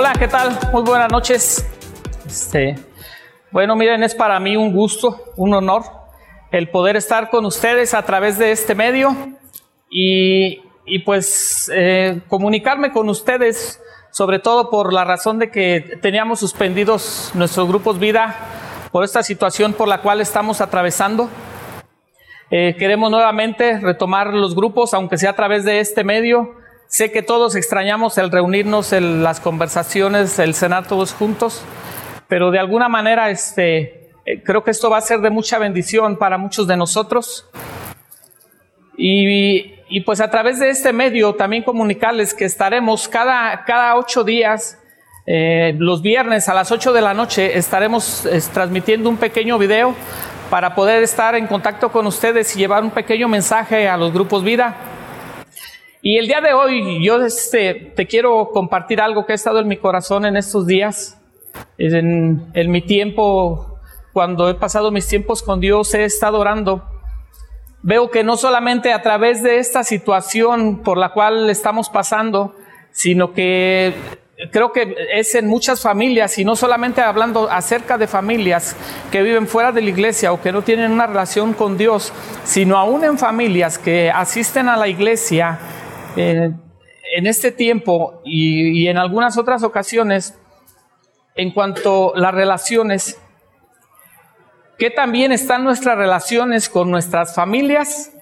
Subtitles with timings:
[0.00, 0.58] Hola, ¿qué tal?
[0.72, 1.62] Muy buenas noches.
[2.26, 2.74] Este,
[3.50, 5.82] bueno, miren, es para mí un gusto, un honor
[6.50, 9.14] el poder estar con ustedes a través de este medio
[9.90, 13.78] y, y pues eh, comunicarme con ustedes,
[14.10, 18.38] sobre todo por la razón de que teníamos suspendidos nuestros grupos vida
[18.92, 21.28] por esta situación por la cual estamos atravesando.
[22.50, 26.59] Eh, queremos nuevamente retomar los grupos, aunque sea a través de este medio.
[26.90, 31.62] Sé que todos extrañamos el reunirnos, en las conversaciones, el cenar todos juntos,
[32.26, 36.16] pero de alguna manera este, eh, creo que esto va a ser de mucha bendición
[36.18, 37.48] para muchos de nosotros.
[38.96, 44.24] Y, y pues a través de este medio también comunicarles que estaremos cada, cada ocho
[44.24, 44.76] días,
[45.28, 49.94] eh, los viernes a las ocho de la noche, estaremos transmitiendo un pequeño video
[50.50, 54.42] para poder estar en contacto con ustedes y llevar un pequeño mensaje a los grupos
[54.42, 54.74] vida.
[56.02, 59.68] Y el día de hoy yo este, te quiero compartir algo que ha estado en
[59.68, 61.20] mi corazón en estos días,
[61.76, 63.78] en, en mi tiempo,
[64.14, 66.82] cuando he pasado mis tiempos con Dios, he estado orando.
[67.82, 72.56] Veo que no solamente a través de esta situación por la cual estamos pasando,
[72.92, 73.94] sino que
[74.50, 78.74] creo que es en muchas familias, y no solamente hablando acerca de familias
[79.12, 82.10] que viven fuera de la iglesia o que no tienen una relación con Dios,
[82.44, 85.58] sino aún en familias que asisten a la iglesia
[86.16, 90.38] en este tiempo y, y en algunas otras ocasiones,
[91.34, 93.18] en cuanto a las relaciones,
[94.78, 98.12] ¿qué tan bien están nuestras relaciones con nuestras familias?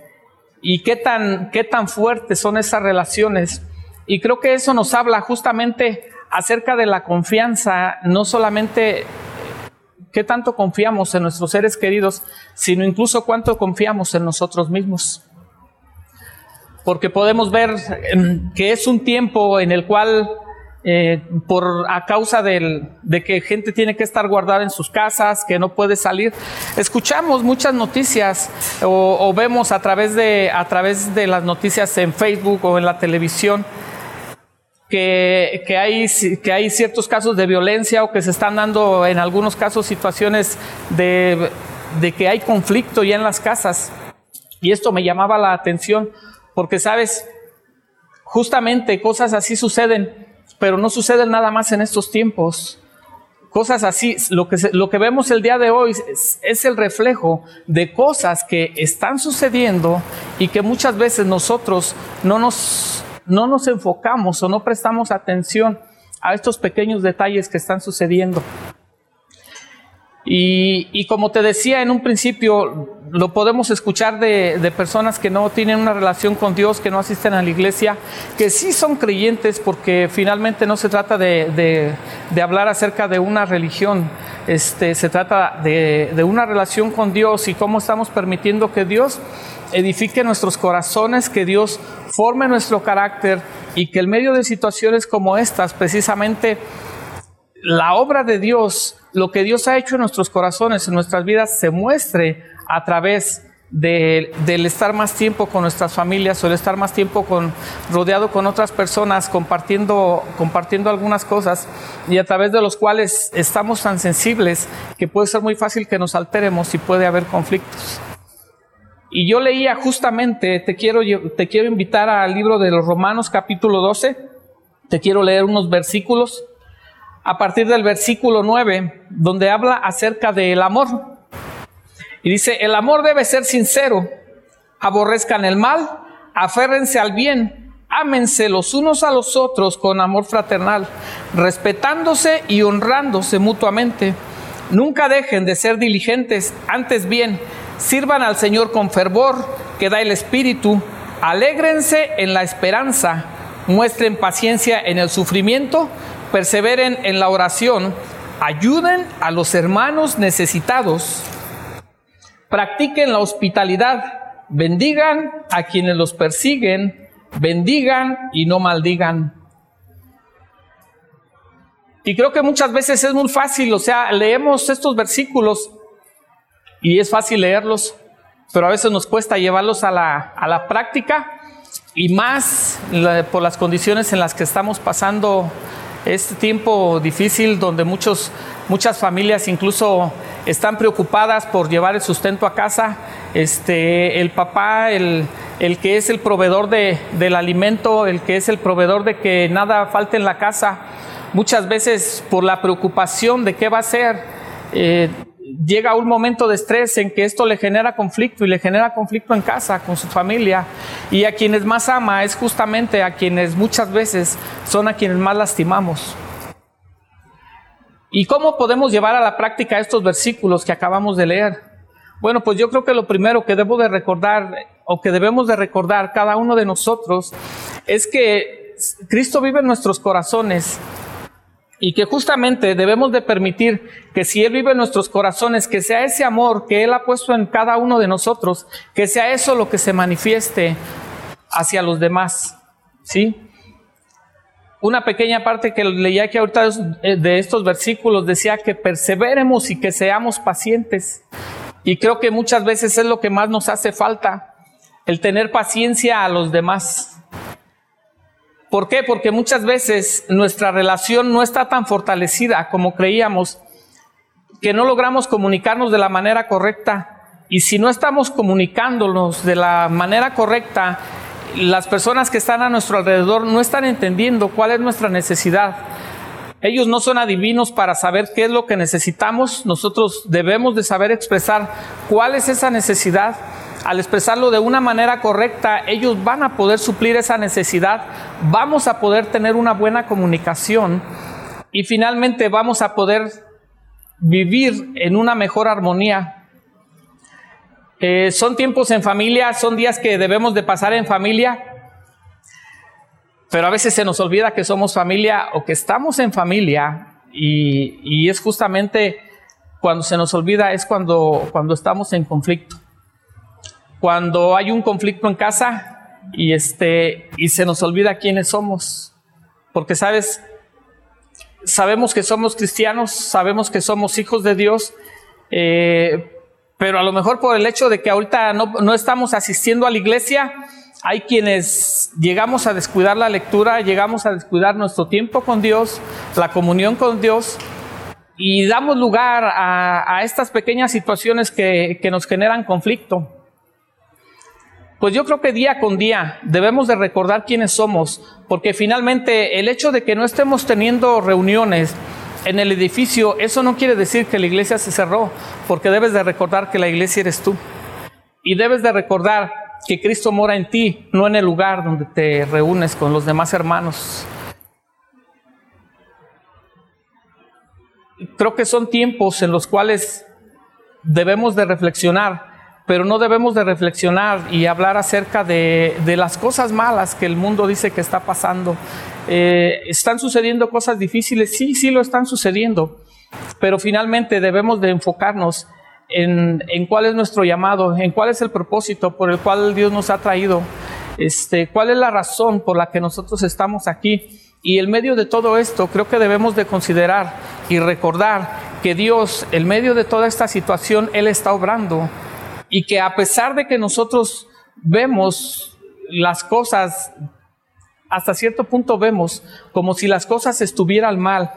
[0.61, 3.63] ¿Y qué tan, qué tan fuertes son esas relaciones?
[4.07, 9.05] Y creo que eso nos habla justamente acerca de la confianza, no solamente
[10.13, 12.23] qué tanto confiamos en nuestros seres queridos,
[12.55, 15.28] sino incluso cuánto confiamos en nosotros mismos.
[16.89, 17.75] Porque podemos ver
[18.11, 20.27] em, que es un tiempo en el cual,
[20.85, 25.45] eh, por a causa del, de que gente tiene que estar guardada en sus casas,
[25.47, 26.33] que no puede salir,
[26.79, 28.49] escuchamos muchas noticias
[28.83, 32.87] o, o vemos a través de a través de las noticias en Facebook o en
[32.87, 33.67] la televisión
[34.89, 36.07] que, que, hay,
[36.43, 40.57] que hay ciertos casos de violencia o que se están dando en algunos casos situaciones
[40.89, 41.51] de,
[42.01, 43.93] de que hay conflicto ya en las casas.
[44.63, 46.09] Y esto me llamaba la atención
[46.59, 47.25] porque, sabes,
[48.25, 50.27] justamente cosas así suceden,
[50.59, 52.83] pero no suceden nada más en estos tiempos.
[53.49, 57.45] Cosas así, lo que, lo que vemos el día de hoy es, es el reflejo
[57.69, 60.03] de cosas que están sucediendo
[60.41, 65.79] y que muchas veces nosotros no nos, no nos enfocamos o no prestamos atención
[66.21, 68.43] a estos pequeños detalles que están sucediendo.
[70.31, 75.79] Y, como te decía en un principio, lo podemos escuchar de, personas que no tienen
[75.79, 77.97] una relación con Dios, que no asisten a la iglesia,
[78.37, 81.95] que sí son creyentes porque finalmente no se trata de
[82.43, 84.11] hablar acerca de una religión,
[84.47, 89.21] este, se trata de, de una relación con Dios y cómo estamos permitiendo que Dios
[89.73, 91.81] edifique nuestros corazones, que Dios
[92.11, 93.41] forme nuestro carácter
[93.75, 96.59] y que en medio de situaciones como estas, precisamente
[97.63, 101.59] la obra de Dios, lo que Dios ha hecho en nuestros corazones, en nuestras vidas,
[101.59, 106.77] se muestre a través de, del estar más tiempo con nuestras familias o el estar
[106.77, 107.27] más tiempo
[107.91, 111.69] rodeado con otras personas, compartiendo, compartiendo algunas cosas
[112.09, 115.99] y a través de los cuales estamos tan sensibles que puede ser muy fácil que
[115.99, 118.01] nos alteremos y puede haber conflictos.
[119.11, 121.01] Y yo leía justamente, te quiero,
[121.37, 124.17] te quiero invitar al libro de los Romanos capítulo 12,
[124.91, 126.45] te quiero leer unos versículos
[127.29, 130.89] a partir del versículo 9, donde habla acerca del amor.
[132.23, 134.09] Y dice, el amor debe ser sincero,
[134.81, 135.91] aborrezcan el mal,
[136.35, 140.89] aférrense al bien, ámense los unos a los otros con amor fraternal,
[141.35, 144.15] respetándose y honrándose mutuamente.
[144.71, 147.39] Nunca dejen de ser diligentes, antes bien,
[147.77, 149.37] sirvan al Señor con fervor
[149.79, 150.81] que da el Espíritu,
[151.21, 153.27] alégrense en la esperanza,
[153.67, 155.91] muestren paciencia en el sufrimiento,
[156.33, 157.95] perseveren en la oración,
[158.41, 161.23] ayuden a los hermanos necesitados,
[162.49, 164.05] practiquen la hospitalidad,
[164.49, 167.09] bendigan a quienes los persiguen,
[167.39, 169.35] bendigan y no maldigan.
[172.05, 175.71] Y creo que muchas veces es muy fácil, o sea, leemos estos versículos
[176.81, 177.95] y es fácil leerlos,
[178.53, 181.39] pero a veces nos cuesta llevarlos a la, a la práctica
[181.95, 182.79] y más
[183.31, 185.51] por las condiciones en las que estamos pasando
[186.05, 188.31] este tiempo difícil donde muchos,
[188.69, 190.13] muchas familias incluso
[190.47, 192.97] están preocupadas por llevar el sustento a casa.
[193.35, 195.27] Este, el papá, el,
[195.61, 199.49] el que es el proveedor de, del alimento, el que es el proveedor de que
[199.51, 200.79] nada falte en la casa,
[201.33, 204.23] muchas veces por la preocupación de qué va a ser,
[204.73, 205.11] eh,
[205.65, 209.35] llega un momento de estrés en que esto le genera conflicto y le genera conflicto
[209.35, 210.65] en casa, con su familia.
[211.11, 215.37] Y a quienes más ama es justamente a quienes muchas veces son a quienes más
[215.37, 216.17] lastimamos.
[218.11, 221.63] ¿Y cómo podemos llevar a la práctica estos versículos que acabamos de leer?
[222.21, 224.55] Bueno, pues yo creo que lo primero que debo de recordar
[224.85, 227.33] o que debemos de recordar cada uno de nosotros
[227.87, 228.75] es que
[229.09, 230.81] Cristo vive en nuestros corazones
[231.81, 236.05] y que justamente debemos de permitir que si Él vive en nuestros corazones, que sea
[236.05, 239.69] ese amor que Él ha puesto en cada uno de nosotros, que sea eso lo
[239.69, 240.77] que se manifieste
[241.51, 242.59] hacia los demás.
[243.05, 243.37] ¿Sí?
[244.81, 249.91] Una pequeña parte que leía aquí ahorita de estos versículos decía que perseveremos y que
[249.91, 251.25] seamos pacientes.
[251.85, 254.55] Y creo que muchas veces es lo que más nos hace falta,
[255.07, 257.18] el tener paciencia a los demás.
[258.71, 259.03] ¿Por qué?
[259.03, 263.59] Porque muchas veces nuestra relación no está tan fortalecida como creíamos,
[264.61, 267.45] que no logramos comunicarnos de la manera correcta.
[267.49, 270.99] Y si no estamos comunicándonos de la manera correcta,
[271.57, 275.77] las personas que están a nuestro alrededor no están entendiendo cuál es nuestra necesidad.
[276.61, 279.65] Ellos no son adivinos para saber qué es lo que necesitamos.
[279.65, 281.73] Nosotros debemos de saber expresar
[282.09, 283.37] cuál es esa necesidad
[283.89, 288.05] al expresarlo de una manera correcta, ellos van a poder suplir esa necesidad,
[288.43, 291.03] vamos a poder tener una buena comunicación
[291.73, 293.33] y finalmente vamos a poder
[294.19, 296.49] vivir en una mejor armonía.
[297.99, 301.59] Eh, son tiempos en familia, son días que debemos de pasar en familia,
[303.51, 308.01] pero a veces se nos olvida que somos familia o que estamos en familia y,
[308.03, 309.17] y es justamente
[309.81, 312.77] cuando se nos olvida es cuando, cuando estamos en conflicto
[314.01, 319.15] cuando hay un conflicto en casa y, este, y se nos olvida quiénes somos.
[319.73, 320.43] Porque, ¿sabes?
[321.65, 324.95] Sabemos que somos cristianos, sabemos que somos hijos de Dios,
[325.51, 326.33] eh,
[326.79, 329.91] pero a lo mejor por el hecho de que ahorita no, no estamos asistiendo a
[329.91, 330.55] la iglesia,
[331.03, 336.01] hay quienes llegamos a descuidar la lectura, llegamos a descuidar nuestro tiempo con Dios,
[336.37, 337.59] la comunión con Dios,
[338.37, 343.38] y damos lugar a, a estas pequeñas situaciones que, que nos generan conflicto.
[344.99, 349.69] Pues yo creo que día con día debemos de recordar quiénes somos, porque finalmente el
[349.69, 351.95] hecho de que no estemos teniendo reuniones
[352.45, 355.31] en el edificio, eso no quiere decir que la iglesia se cerró,
[355.69, 357.55] porque debes de recordar que la iglesia eres tú.
[358.43, 359.53] Y debes de recordar
[359.87, 363.53] que Cristo mora en ti, no en el lugar donde te reúnes con los demás
[363.55, 364.27] hermanos.
[368.37, 370.27] Creo que son tiempos en los cuales
[371.05, 372.48] debemos de reflexionar
[372.89, 377.67] pero no debemos de reflexionar y hablar acerca de, las cosas malas que el mundo
[377.67, 378.77] dice que está pasando.
[379.29, 381.55] Eh, ¿Están sucediendo cosas difíciles?
[381.55, 382.97] Sí, sí lo están sucediendo,
[383.61, 385.69] pero finalmente debemos de enfocarnos
[386.09, 390.09] en, cuál es nuestro llamado, en cuál es el propósito por el cual Dios nos
[390.09, 390.63] ha traído,
[391.19, 394.41] este, cuál es la razón por la que nosotros estamos aquí.
[394.63, 397.35] Y en medio de todo esto, creo que debemos de considerar
[397.69, 398.49] y recordar
[398.83, 402.09] que Dios, en medio de toda esta situación, Él está obrando
[402.69, 405.79] y que a pesar de que nosotros vemos
[406.11, 407.13] las cosas,
[408.09, 409.43] hasta cierto punto vemos
[409.73, 411.53] como si las cosas estuvieran mal,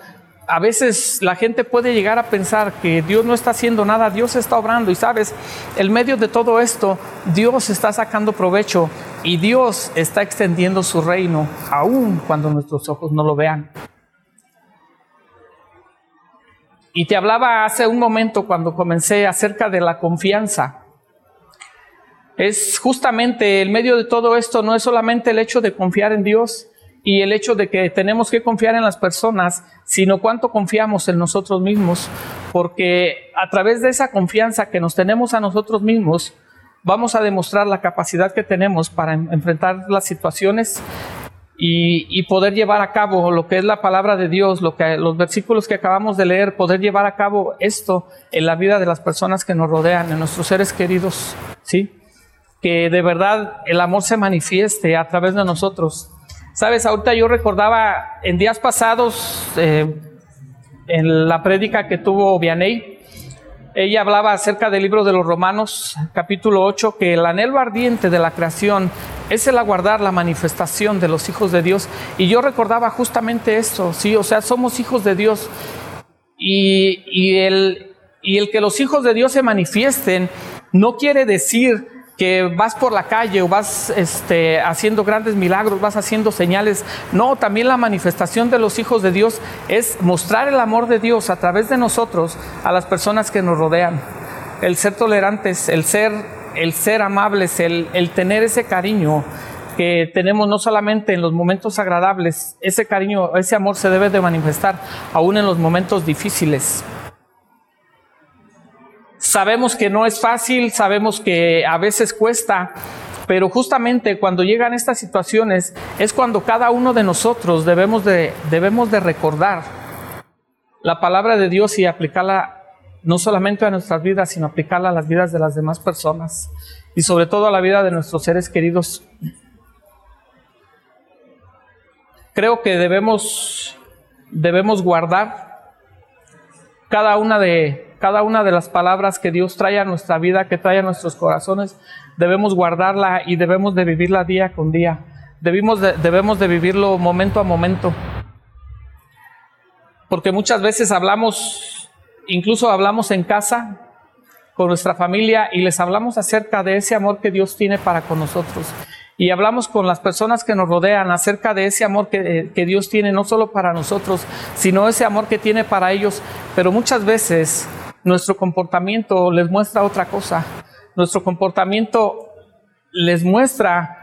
[0.47, 4.35] a veces la gente puede llegar a pensar que Dios no está haciendo nada, Dios
[4.35, 5.33] está obrando y sabes,
[5.77, 6.97] en medio de todo esto,
[7.33, 8.89] Dios está sacando provecho
[9.24, 13.71] y Dios está extendiendo su reino, aun cuando nuestros ojos no lo vean.
[16.93, 20.80] Y te hablaba hace un momento cuando comencé acerca de la confianza
[22.38, 26.23] es justamente el medio de todo esto, no es solamente el hecho de confiar en
[26.23, 26.67] Dios
[27.03, 31.17] y el hecho de que tenemos que confiar en las personas, sino cuánto confiamos en
[31.17, 32.09] nosotros mismos,
[32.51, 36.33] porque a través de esa confianza que nos tenemos a nosotros mismos,
[36.83, 40.81] vamos a demostrar la capacidad que tenemos para enfrentar las situaciones
[41.63, 45.15] y, poder llevar a cabo lo que es la palabra de Dios, lo que, los
[45.15, 49.00] versículos que acabamos de leer, poder llevar a cabo esto en la vida de las
[49.00, 52.00] personas que nos rodean, en nuestros seres queridos, ¿sí?
[52.61, 56.09] Que de verdad el amor se manifieste a través de nosotros.
[56.53, 59.95] Sabes, ahorita yo recordaba en días pasados, eh,
[60.87, 62.99] en la prédica que tuvo Vianey,
[63.73, 68.19] ella hablaba acerca del libro de los Romanos, capítulo 8, que el anhelo ardiente de
[68.19, 68.91] la creación
[69.29, 71.87] es el aguardar la manifestación de los hijos de Dios.
[72.17, 75.49] Y yo recordaba justamente esto, sí, o sea, somos hijos de Dios.
[76.37, 80.29] Y, y, el, y el que los hijos de Dios se manifiesten
[80.73, 81.87] no quiere decir
[82.21, 86.85] que vas por la calle o vas este, haciendo grandes milagros, vas haciendo señales.
[87.11, 91.31] No, también la manifestación de los hijos de Dios es mostrar el amor de Dios
[91.31, 93.99] a través de nosotros a las personas que nos rodean.
[94.61, 96.11] El ser tolerantes, el ser,
[96.53, 99.23] el ser amables, el, el tener ese cariño
[99.75, 104.21] que tenemos no solamente en los momentos agradables, ese cariño, ese amor se debe de
[104.21, 104.75] manifestar
[105.11, 106.83] aún en los momentos difíciles.
[109.31, 112.73] Sabemos que no es fácil, sabemos que a veces cuesta,
[113.27, 118.91] pero justamente cuando llegan estas situaciones es cuando cada uno de nosotros debemos de, debemos
[118.91, 119.63] de recordar
[120.83, 122.61] la palabra de Dios y aplicarla
[123.03, 126.51] no solamente a nuestras vidas, sino aplicarla a las vidas de las demás personas
[126.93, 129.01] y sobre todo a la vida de nuestros seres queridos.
[132.33, 133.77] Creo que debemos,
[134.29, 135.71] debemos guardar
[136.89, 140.58] cada una de cada una de las palabras que Dios trae a nuestra vida, que
[140.58, 141.79] trae a nuestros corazones,
[142.17, 145.00] debemos guardarla y debemos de vivirla día con día.
[145.39, 147.93] Debemos de, vivirlo momento a momento.
[150.10, 151.89] Porque muchas veces hablamos,
[152.27, 153.79] incluso hablamos en casa
[154.55, 158.20] con nuestra familia y les hablamos acerca de ese amor que Dios tiene para con
[158.20, 158.67] nosotros.
[159.17, 162.89] Y hablamos con las personas que nos rodean acerca de ese amor que, que Dios
[162.89, 166.22] tiene no solo para nosotros, sino ese amor que tiene para ellos.
[166.55, 167.67] Pero muchas veces
[168.03, 170.46] nuestro comportamiento les muestra otra cosa.
[170.96, 172.29] Nuestro comportamiento
[172.91, 174.01] les muestra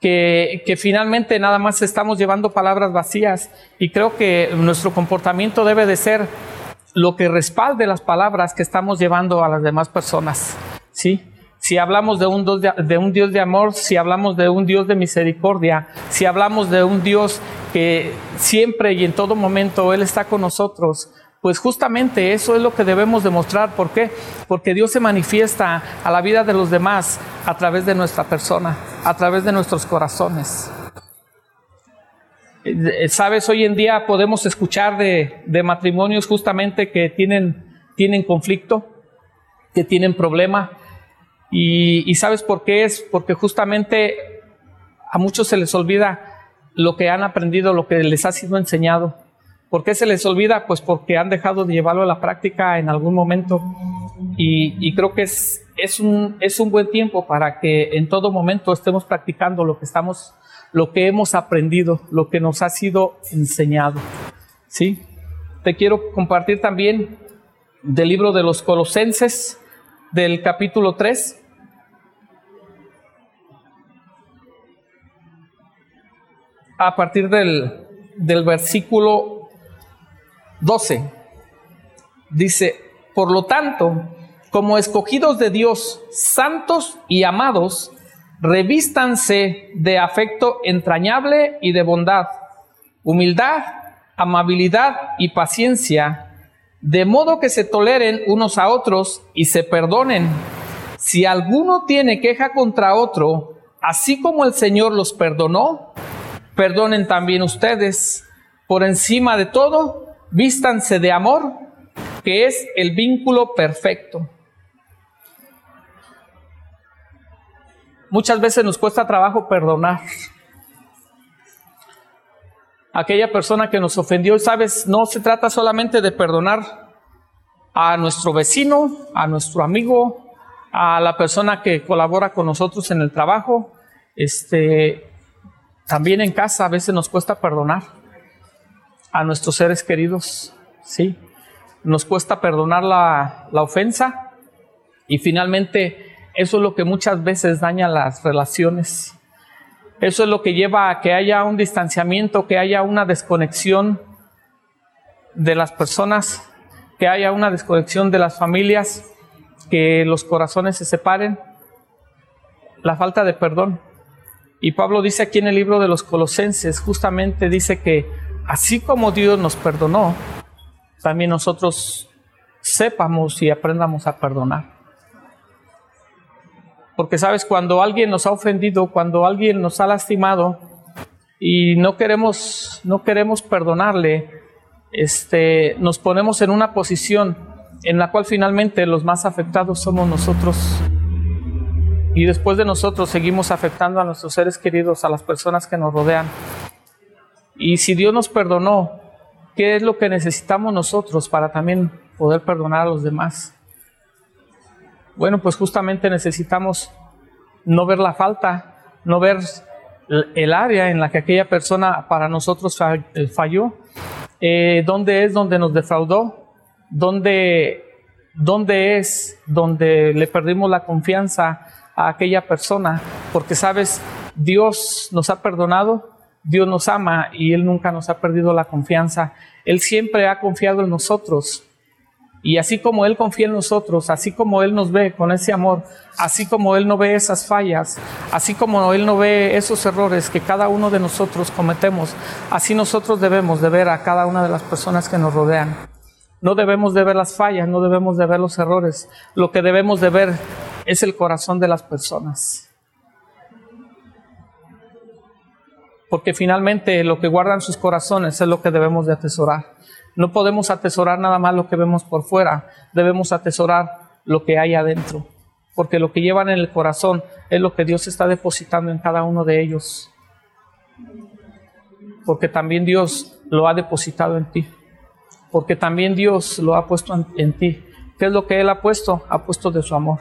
[0.00, 5.96] que, finalmente nada más estamos llevando palabras vacías y creo que nuestro comportamiento debe de
[5.96, 6.26] ser
[6.94, 10.56] lo que respalde las palabras que estamos llevando a las demás personas.
[10.90, 11.22] ¿sí?
[11.58, 14.96] Si hablamos de un, de un Dios de amor, si hablamos de un Dios de
[14.96, 17.40] misericordia, si hablamos de un Dios
[17.72, 21.10] que siempre y en todo momento Él está con nosotros,
[21.42, 23.74] pues justamente eso es lo que debemos demostrar.
[23.74, 24.10] ¿Por qué?
[24.46, 28.76] Porque Dios se manifiesta a la vida de los demás a través de nuestra persona,
[29.04, 30.70] a través de nuestros corazones.
[32.64, 38.86] Eh, Sabes, hoy en día podemos escuchar de, matrimonios justamente que tienen, tienen conflicto,
[39.74, 40.70] que tienen problema.
[41.50, 43.04] Y, y sabes por qué es?
[43.10, 44.14] Porque justamente
[45.10, 46.20] a muchos se les olvida
[46.74, 49.21] lo que han aprendido, lo que les ha sido enseñado.
[49.72, 50.66] ¿Por qué se les olvida?
[50.66, 53.58] Pues porque han dejado de llevarlo a la práctica en algún momento.
[54.36, 58.74] Y, creo que es, es, un, es un buen tiempo para que en todo momento
[58.74, 60.34] estemos practicando lo que, estamos,
[60.72, 63.98] lo que hemos aprendido, lo que nos ha sido enseñado.
[64.66, 65.02] ¿Sí?
[65.64, 67.16] Te quiero compartir también
[67.82, 69.58] del libro de los Colosenses,
[70.12, 71.42] del capítulo 3.
[76.76, 77.86] A partir del,
[78.18, 79.41] del versículo
[80.62, 81.02] 12.
[82.30, 82.76] Dice,
[83.14, 84.08] por lo tanto,
[84.50, 87.92] como escogidos de Dios, santos y amados,
[88.40, 92.26] revístanse de afecto entrañable y de bondad,
[93.02, 93.64] humildad,
[94.16, 96.28] amabilidad y paciencia,
[96.80, 100.28] de modo que se toleren unos a otros y se perdonen.
[100.96, 105.92] Si alguno tiene queja contra otro, así como el Señor los perdonó,
[106.54, 108.24] perdonen también ustedes.
[108.68, 111.52] Por encima de todo, vístanse de amor,
[112.24, 114.28] que es el vínculo perfecto.
[118.10, 120.00] Muchas veces nos cuesta trabajo perdonar.
[122.92, 126.90] Aquella persona que nos ofendió, sabes, no se trata solamente de perdonar
[127.72, 130.34] a nuestro vecino, a nuestro amigo,
[130.72, 133.72] a la persona que colabora con nosotros en el trabajo.
[134.14, 135.10] Este,
[135.86, 138.01] también en casa a veces nos cuesta perdonar
[139.12, 141.16] a nuestros seres queridos, ¿sí?
[141.84, 144.32] Nos cuesta perdonar la, la ofensa
[145.06, 149.14] y finalmente eso es lo que muchas veces daña las relaciones.
[150.00, 154.00] Eso es lo que lleva a que haya un distanciamiento, que haya una desconexión
[155.34, 156.48] de las personas,
[156.98, 159.04] que haya una desconexión de las familias,
[159.70, 161.38] que los corazones se separen,
[162.82, 163.80] la falta de perdón.
[164.60, 168.06] Y Pablo dice aquí en el libro de los Colosenses, justamente dice que
[168.46, 170.14] así como Dios nos perdonó,
[171.02, 172.08] también nosotros
[172.60, 174.72] sepamos y aprendamos a perdonar.
[176.96, 180.58] Porque sabes, cuando alguien nos ha ofendido, cuando alguien nos ha lastimado
[181.40, 184.30] y no queremos, no queremos perdonarle,
[184.92, 187.36] este, nos ponemos en una posición
[187.82, 190.56] en la cual finalmente los más afectados somos nosotros.
[192.14, 195.94] Y después de nosotros seguimos afectando a nuestros seres queridos, a las personas que nos
[195.94, 196.26] rodean.
[197.56, 199.00] Y si Dios nos perdonó,
[199.56, 203.54] ¿qué es lo que necesitamos nosotros para también poder perdonar a los demás?
[205.16, 206.90] Bueno, pues justamente necesitamos
[207.64, 209.38] no ver la falta, no ver
[210.34, 212.78] el área en la que aquella persona para nosotros
[213.14, 213.74] eh, falló,
[214.40, 216.54] eh, dónde es donde nos defraudó,
[216.90, 217.84] dónde,
[218.34, 223.00] dónde es donde le perdimos la confianza a aquella persona,
[223.32, 224.02] porque sabes,
[224.34, 226.08] Dios nos ha perdonado,
[226.44, 229.34] Dios nos ama y Él nunca nos ha perdido la confianza.
[229.64, 231.64] Él siempre ha confiado en nosotros.
[232.44, 235.84] Y así como Él confía en nosotros, así como Él nos ve con ese amor,
[236.18, 237.98] así como Él no ve esas fallas,
[238.32, 242.16] así como Él no ve esos errores que cada uno de nosotros cometemos,
[242.50, 245.76] así nosotros debemos de ver a cada una de las personas que nos rodean.
[246.40, 249.08] No debemos de ver las fallas, no debemos de ver los errores.
[249.36, 250.34] Lo que debemos de ver
[250.84, 252.71] es el corazón de las personas.
[256.12, 259.72] Porque finalmente lo que guardan sus corazones es lo que debemos de atesorar.
[260.14, 264.74] No podemos atesorar nada más lo que vemos por fuera, debemos atesorar lo que hay
[264.74, 265.26] adentro,
[265.74, 269.22] porque lo que llevan en el corazón es lo que Dios está depositando en cada
[269.22, 270.10] uno de ellos,
[272.26, 274.68] porque también Dios lo ha depositado en ti,
[275.50, 277.82] porque también Dios lo ha puesto en, ti.
[278.18, 279.24] ¿Qué es lo que Él ha puesto?
[279.30, 280.18] Ha puesto de su amor,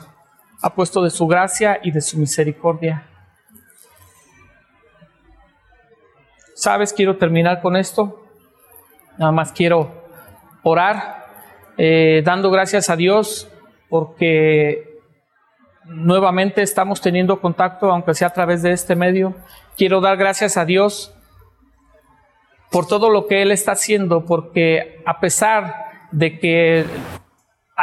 [0.62, 3.11] ha puesto de su gracia y de su misericordia.
[6.56, 6.94] ¿Sabes?
[6.94, 8.26] Quiero terminar con esto.
[9.18, 9.92] Nada más quiero
[10.64, 11.22] orar
[11.78, 13.50] eh, dando gracias a Dios
[13.90, 15.00] porque
[15.86, 19.36] nuevamente estamos teniendo contacto, aunque sea a través de este medio.
[19.78, 21.14] Quiero dar gracias a Dios
[22.72, 25.76] por todo lo que Él está haciendo, porque a pesar
[26.12, 26.86] de que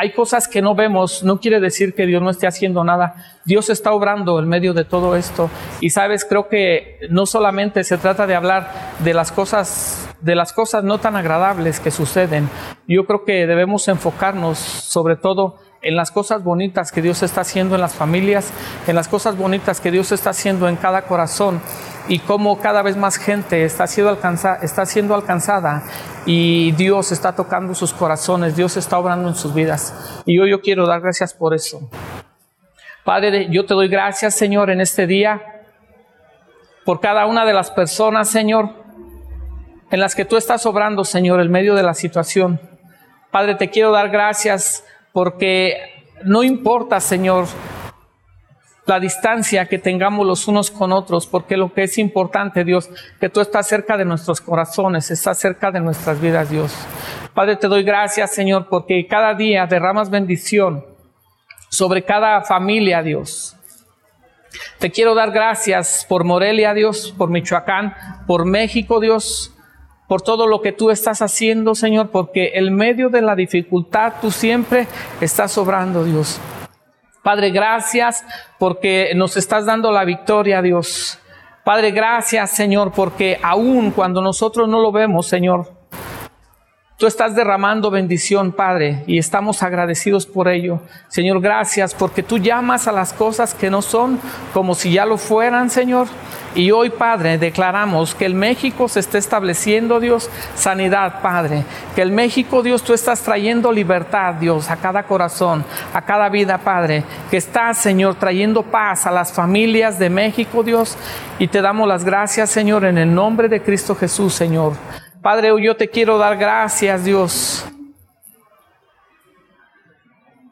[0.01, 3.41] hay cosas que no vemos, no quiere decir que Dios no esté haciendo nada.
[3.45, 5.51] Dios está obrando en medio de todo esto.
[5.81, 10.53] Y sabes, creo que no solamente se trata de hablar de las cosas, de las
[10.53, 12.49] cosas no tan agradables que suceden.
[12.87, 17.75] Yo creo que debemos enfocarnos sobre todo en las cosas bonitas que Dios está haciendo
[17.75, 18.53] en las familias,
[18.87, 21.61] en las cosas bonitas que Dios está haciendo en cada corazón
[22.09, 24.19] y cómo cada vez más gente está siendo,
[24.63, 25.85] está siendo alcanzada
[26.25, 30.23] y Dios está tocando sus corazones, Dios está obrando en sus vidas.
[30.25, 31.91] Y yo, yo quiero dar gracias por eso.
[33.05, 35.43] Padre, yo te doy gracias, Señor, en este día,
[36.85, 38.71] por cada una de las personas, Señor,
[39.91, 42.61] en las que tú estás obrando, Señor, en medio de la situación.
[43.31, 47.47] Padre, te quiero dar gracias porque no importa, Señor,
[48.89, 52.89] la distancia que tengamos los unos con otros, porque lo que es importante, Dios,
[53.21, 56.75] que tú estás cerca de nuestros corazones, estás cerca de nuestras vidas, Dios.
[57.35, 60.87] Padre, te doy gracias, Señor, porque cada día derramas bendición
[61.69, 63.55] sobre cada familia, Dios.
[64.79, 67.95] Te quiero dar gracias por Morelia, Dios, por Michoacán,
[68.27, 69.55] por México, Dios,
[70.09, 74.31] por todo lo que tú estás haciendo, Señor, porque en medio de la dificultad tú
[74.31, 74.87] siempre
[75.21, 76.41] estás obrando, Dios.
[77.23, 78.25] Padre, gracias
[78.59, 81.19] porque nos estás dando la victoria, Dios.
[81.65, 85.78] Padre, gracias, Señor, porque aún cuando nosotros no lo vemos, Señor,
[86.99, 90.81] Tú estás derramando bendición, Padre, y estamos agradecidos por ello.
[91.07, 94.19] Señor, gracias porque tú llamas a las cosas que no son
[94.53, 96.09] como si ya lo fueran, Señor.
[96.57, 101.63] Y hoy, Padre, declaramos que el México se está estableciendo, Dios, sanidad, Padre.
[101.95, 106.59] Que el México, Dios, tú estás trayendo libertad, Dios, a cada corazón, a cada vida,
[106.59, 107.05] Padre.
[107.31, 110.97] Que estás, Señor, trayendo paz a las familias de México, Dios.
[111.39, 114.73] Y te damos las gracias, Señor, en el nombre de Cristo Jesús, Señor.
[115.23, 117.65] Padre, yo te quiero dar gracias, Dios,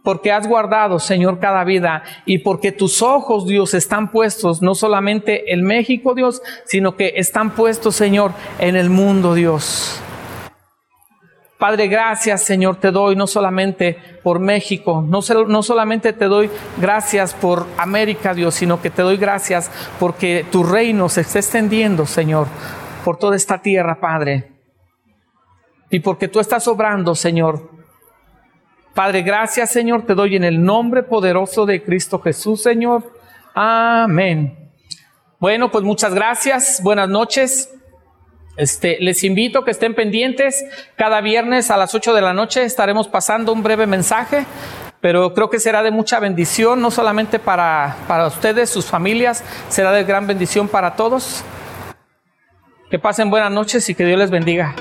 [0.02, 5.52] porque has guardado, Señor, cada vida y porque tus ojos, Dios, están puestos no solamente
[5.52, 10.00] en México, Dios, sino que están puestos, Señor, en el mundo, Dios.
[11.58, 17.34] Padre, gracias, Señor, te doy no solamente por México, no, no, solamente te doy gracias
[17.34, 22.48] por América, Dios, sino que te doy gracias porque tu reino se está extendiendo, Señor,
[23.04, 24.55] por toda esta tierra, Padre
[25.90, 27.70] y porque tú estás obrando, Señor.
[28.94, 33.12] Padre, gracias, Señor, te doy en el nombre poderoso de Cristo Jesús, Señor.
[33.54, 34.70] Amén.
[35.38, 36.80] Bueno, pues muchas gracias.
[36.82, 37.70] Buenas noches.
[38.56, 40.64] Este, les invito a que estén pendientes.
[40.96, 44.46] Cada viernes a las 8 de la noche estaremos pasando un breve mensaje,
[45.00, 49.92] pero creo que será de mucha bendición, no solamente para, para ustedes, sus familias, será
[49.92, 51.44] de gran bendición para todos.
[52.90, 54.74] Que pasen buenas noches y que Dios les bendiga.